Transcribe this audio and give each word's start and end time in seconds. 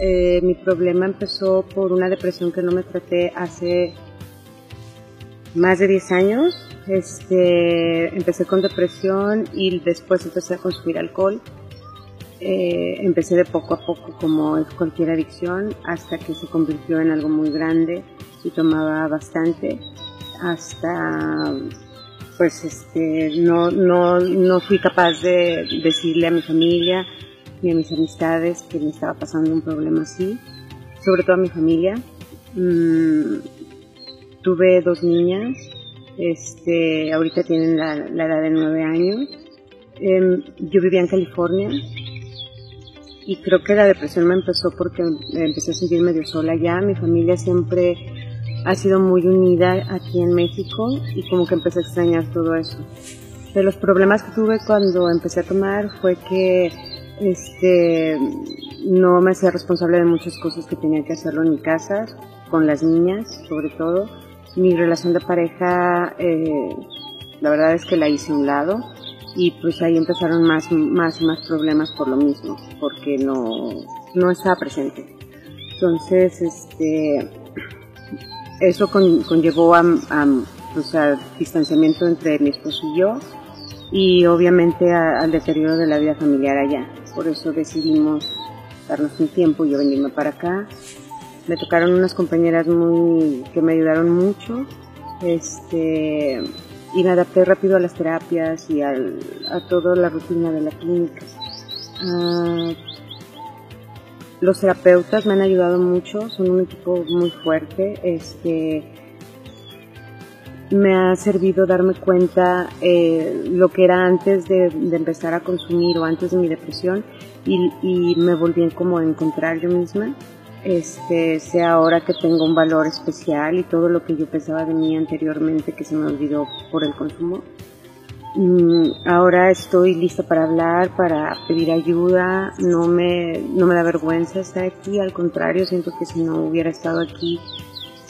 Eh, 0.00 0.40
mi 0.42 0.54
problema 0.54 1.06
empezó 1.06 1.62
por 1.62 1.92
una 1.92 2.08
depresión 2.08 2.50
que 2.52 2.62
no 2.62 2.72
me 2.72 2.82
traté 2.82 3.32
hace 3.36 3.94
más 5.54 5.78
de 5.78 5.88
10 5.88 6.12
años. 6.12 6.68
Este, 6.86 8.14
empecé 8.14 8.44
con 8.44 8.60
depresión 8.60 9.44
y 9.54 9.80
después 9.80 10.24
empecé 10.24 10.54
a 10.54 10.58
consumir 10.58 10.98
alcohol. 10.98 11.40
Eh, 12.40 12.96
empecé 13.00 13.36
de 13.36 13.44
poco 13.44 13.74
a 13.74 13.86
poco 13.86 14.16
como 14.20 14.58
es 14.58 14.66
cualquier 14.74 15.10
adicción 15.10 15.74
hasta 15.84 16.18
que 16.18 16.34
se 16.34 16.46
convirtió 16.46 17.00
en 17.00 17.10
algo 17.10 17.28
muy 17.28 17.50
grande 17.50 18.04
y 18.42 18.50
tomaba 18.50 19.06
bastante 19.08 19.78
hasta 20.42 21.54
pues 22.36 22.64
este 22.64 23.30
no, 23.38 23.70
no, 23.70 24.18
no 24.18 24.60
fui 24.60 24.78
capaz 24.78 25.22
de 25.22 25.64
decirle 25.82 26.26
a 26.26 26.30
mi 26.32 26.42
familia 26.42 27.06
ni 27.64 27.70
a 27.70 27.74
mis 27.74 27.90
amistades 27.90 28.62
que 28.62 28.78
me 28.78 28.90
estaba 28.90 29.14
pasando 29.14 29.50
un 29.50 29.62
problema 29.62 30.02
así, 30.02 30.38
sobre 31.02 31.22
todo 31.22 31.36
a 31.36 31.38
mi 31.38 31.48
familia. 31.48 31.94
Mm, 32.54 33.38
tuve 34.42 34.82
dos 34.82 35.02
niñas, 35.02 35.56
este, 36.18 37.10
ahorita 37.12 37.42
tienen 37.42 37.78
la, 37.78 37.94
edad 37.94 38.42
de 38.42 38.50
nueve 38.50 38.82
años. 38.84 39.30
Em, 39.98 40.42
yo 40.58 40.82
vivía 40.82 41.00
en 41.00 41.06
California 41.06 41.70
y 43.26 43.36
creo 43.36 43.62
que 43.64 43.74
la 43.74 43.86
depresión 43.86 44.26
me 44.26 44.34
empezó 44.34 44.70
porque 44.76 45.02
empecé 45.32 45.70
a 45.70 45.74
sentir 45.74 46.02
medio 46.02 46.26
sola 46.26 46.54
ya. 46.56 46.82
Mi 46.82 46.94
familia 46.94 47.38
siempre 47.38 47.96
ha 48.66 48.74
sido 48.74 49.00
muy 49.00 49.26
unida 49.26 49.86
aquí 49.88 50.20
en 50.20 50.34
México 50.34 51.00
y 51.16 51.26
como 51.30 51.46
que 51.46 51.54
empecé 51.54 51.78
a 51.78 51.82
extrañar 51.82 52.30
todo 52.30 52.54
eso. 52.56 52.76
De 53.54 53.62
los 53.62 53.76
problemas 53.76 54.22
que 54.22 54.32
tuve 54.32 54.58
cuando 54.66 55.08
empecé 55.08 55.40
a 55.40 55.44
tomar 55.44 55.88
fue 56.02 56.16
que 56.28 56.70
este 57.20 58.18
no 58.84 59.20
me 59.20 59.30
hacía 59.30 59.50
responsable 59.50 59.98
de 59.98 60.04
muchas 60.04 60.38
cosas 60.38 60.66
que 60.66 60.76
tenía 60.76 61.04
que 61.04 61.14
hacerlo 61.14 61.42
en 61.42 61.50
mi 61.50 61.58
casa, 61.58 62.06
con 62.50 62.66
las 62.66 62.82
niñas 62.82 63.40
sobre 63.48 63.70
todo. 63.70 64.08
Mi 64.56 64.76
relación 64.76 65.12
de 65.12 65.20
pareja, 65.20 66.14
eh, 66.18 66.76
la 67.40 67.50
verdad 67.50 67.74
es 67.74 67.84
que 67.84 67.96
la 67.96 68.08
hice 68.08 68.32
a 68.32 68.36
un 68.36 68.46
lado 68.46 68.78
y 69.36 69.50
pues 69.62 69.82
ahí 69.82 69.96
empezaron 69.96 70.44
más, 70.44 70.70
más 70.70 71.20
más 71.20 71.46
problemas 71.48 71.90
por 71.92 72.08
lo 72.08 72.16
mismo, 72.16 72.56
porque 72.78 73.18
no, 73.18 73.70
no 74.14 74.30
estaba 74.30 74.56
presente. 74.56 75.16
Entonces, 75.74 76.40
este, 76.40 77.30
eso 78.60 78.88
conllevó 78.88 79.74
a, 79.74 79.84
pues, 80.72 80.94
a, 80.94 81.18
distanciamiento 81.38 82.06
entre 82.06 82.38
mi 82.38 82.50
esposo 82.50 82.80
y 82.94 83.00
yo 83.00 83.18
y 83.90 84.26
obviamente 84.26 84.92
al 84.92 85.30
deterioro 85.30 85.76
de 85.76 85.86
la 85.86 85.98
vida 85.98 86.14
familiar 86.14 86.56
allá. 86.56 86.88
Por 87.14 87.28
eso 87.28 87.52
decidimos 87.52 88.26
darnos 88.88 89.18
un 89.20 89.28
tiempo 89.28 89.64
y 89.64 89.70
yo 89.70 89.78
venirme 89.78 90.10
para 90.10 90.30
acá. 90.30 90.66
Me 91.46 91.56
tocaron 91.56 91.92
unas 91.92 92.14
compañeras 92.14 92.66
muy 92.66 93.44
que 93.52 93.62
me 93.62 93.72
ayudaron 93.72 94.10
mucho. 94.10 94.66
Este, 95.22 96.42
y 96.94 97.02
me 97.02 97.10
adapté 97.10 97.44
rápido 97.44 97.76
a 97.76 97.80
las 97.80 97.94
terapias 97.94 98.68
y 98.70 98.82
al, 98.82 99.18
a 99.50 99.60
toda 99.68 99.94
la 99.96 100.08
rutina 100.08 100.50
de 100.50 100.60
la 100.60 100.70
clínica. 100.70 101.22
Ah, 102.02 102.72
los 104.40 104.60
terapeutas 104.60 105.26
me 105.26 105.32
han 105.32 105.40
ayudado 105.40 105.78
mucho, 105.78 106.28
son 106.28 106.50
un 106.50 106.60
equipo 106.60 107.04
muy 107.08 107.30
fuerte. 107.30 107.98
Este, 108.02 108.84
me 110.74 110.94
ha 110.94 111.16
servido 111.16 111.66
darme 111.66 111.94
cuenta 111.94 112.68
eh, 112.80 113.44
lo 113.50 113.68
que 113.68 113.84
era 113.84 114.04
antes 114.04 114.46
de, 114.46 114.66
empezar 114.66 115.34
a 115.34 115.40
consumir 115.40 115.98
o 115.98 116.04
antes 116.04 116.32
de 116.32 116.36
mi 116.36 116.48
depresión 116.48 117.04
y, 117.44 117.72
y, 117.82 118.16
me 118.16 118.34
volví 118.34 118.68
como 118.70 118.98
a 118.98 119.04
encontrar 119.04 119.58
yo 119.60 119.68
misma. 119.68 120.14
Este, 120.64 121.40
sé 121.40 121.62
ahora 121.62 122.00
que 122.00 122.14
tengo 122.14 122.44
un 122.44 122.54
valor 122.54 122.86
especial 122.86 123.58
y 123.58 123.64
todo 123.64 123.88
lo 123.88 124.04
que 124.04 124.16
yo 124.16 124.26
pensaba 124.26 124.64
de 124.64 124.72
mí 124.72 124.96
anteriormente 124.96 125.72
que 125.72 125.84
se 125.84 125.94
me 125.94 126.06
olvidó 126.06 126.46
por 126.70 126.84
el 126.84 126.94
consumo 126.94 127.42
Mm, 128.36 129.06
ahora 129.06 129.52
estoy 129.52 129.94
lista 129.94 130.24
para 130.24 130.42
hablar, 130.42 130.90
para 130.96 131.36
pedir 131.46 131.70
ayuda, 131.70 132.52
no 132.58 132.88
me, 132.88 133.38
no 133.38 133.64
me 133.64 133.76
da 133.76 133.84
vergüenza 133.84 134.40
estar 134.40 134.64
aquí, 134.64 134.98
al 134.98 135.12
contrario, 135.12 135.64
siento 135.66 135.92
que 135.96 136.04
si 136.04 136.20
no 136.20 136.42
hubiera 136.42 136.68
estado 136.68 137.00
aquí, 137.00 137.38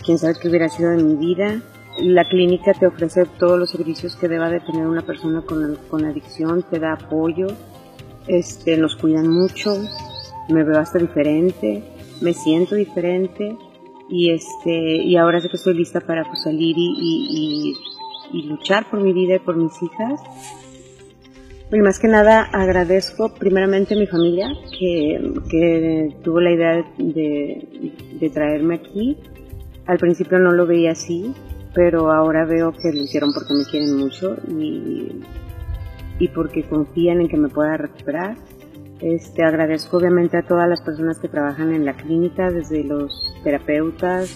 quién 0.03 0.19
sabe 0.19 0.37
qué 0.41 0.49
hubiera 0.49 0.71
sido 0.71 0.93
de 0.93 1.03
mi 1.03 1.17
vida. 1.17 1.61
La 1.99 2.28
clínica 2.28 2.72
te 2.75 2.87
ofrece 2.87 3.25
todos 3.38 3.59
los 3.59 3.71
servicios 3.71 4.16
que 4.16 4.28
deba 4.28 4.49
de 4.50 4.60
tener 4.60 4.87
una 4.87 5.03
persona 5.03 5.43
con, 5.43 5.78
con 5.88 6.05
adicción, 6.05 6.65
te 6.69 6.78
da 6.78 6.94
apoyo, 6.94 7.47
este, 8.27 8.77
nos 8.77 8.97
cuidan 8.97 9.28
mucho, 9.28 9.77
me 10.49 10.65
veo 10.65 10.78
hasta 10.78 10.99
diferente, 10.99 11.84
me 12.21 12.32
siento 12.32 12.75
diferente 12.75 13.56
y 14.09 14.31
este, 14.31 14.97
y 14.97 15.16
ahora 15.16 15.41
sé 15.41 15.49
que 15.49 15.56
estoy 15.56 15.75
lista 15.75 16.00
para 16.00 16.25
pues, 16.25 16.43
salir 16.43 16.75
y, 16.77 17.75
y 18.32 18.43
luchar 18.43 18.91
por 18.91 19.00
mi 19.00 19.12
vida 19.12 19.37
y 19.37 19.38
por 19.38 19.56
mis 19.56 19.72
hijas. 19.82 20.21
Y 21.72 21.78
más 21.78 21.99
que 21.99 22.09
nada 22.09 22.43
agradezco 22.53 23.34
primeramente 23.34 23.94
a 23.94 23.99
mi 23.99 24.06
familia 24.06 24.49
que, 24.78 26.15
tuvo 26.22 26.41
la 26.41 26.53
idea 26.53 26.84
de, 26.99 28.31
traerme 28.32 28.76
aquí. 28.76 29.16
Al 29.87 29.99
principio 29.99 30.38
no 30.38 30.53
lo 30.53 30.66
veía 30.66 30.93
así, 30.93 31.32
pero 31.75 32.12
ahora 32.12 32.45
veo 32.45 32.73
que 32.73 32.93
lo 32.93 33.03
hicieron 33.03 33.33
porque 33.33 33.55
me 33.55 33.65
quieren 33.65 33.97
mucho 33.97 34.37
y, 34.49 35.21
y 36.19 36.29
porque 36.29 36.62
confían 36.62 37.21
en 37.21 37.29
que 37.29 37.37
me 37.37 37.49
pueda 37.49 37.77
recuperar. 37.77 38.37
Este, 39.01 39.45
agradezco 39.45 39.99
obviamente 39.99 40.39
a 40.39 40.43
todas 40.43 40.69
las 40.69 40.81
personas 40.81 41.19
que 41.19 41.29
trabajan 41.29 41.75
en 41.75 41.85
la 41.85 41.95
clínica, 41.95 42.51
desde 42.51 42.85
los 42.85 43.35
terapeutas, 43.43 44.35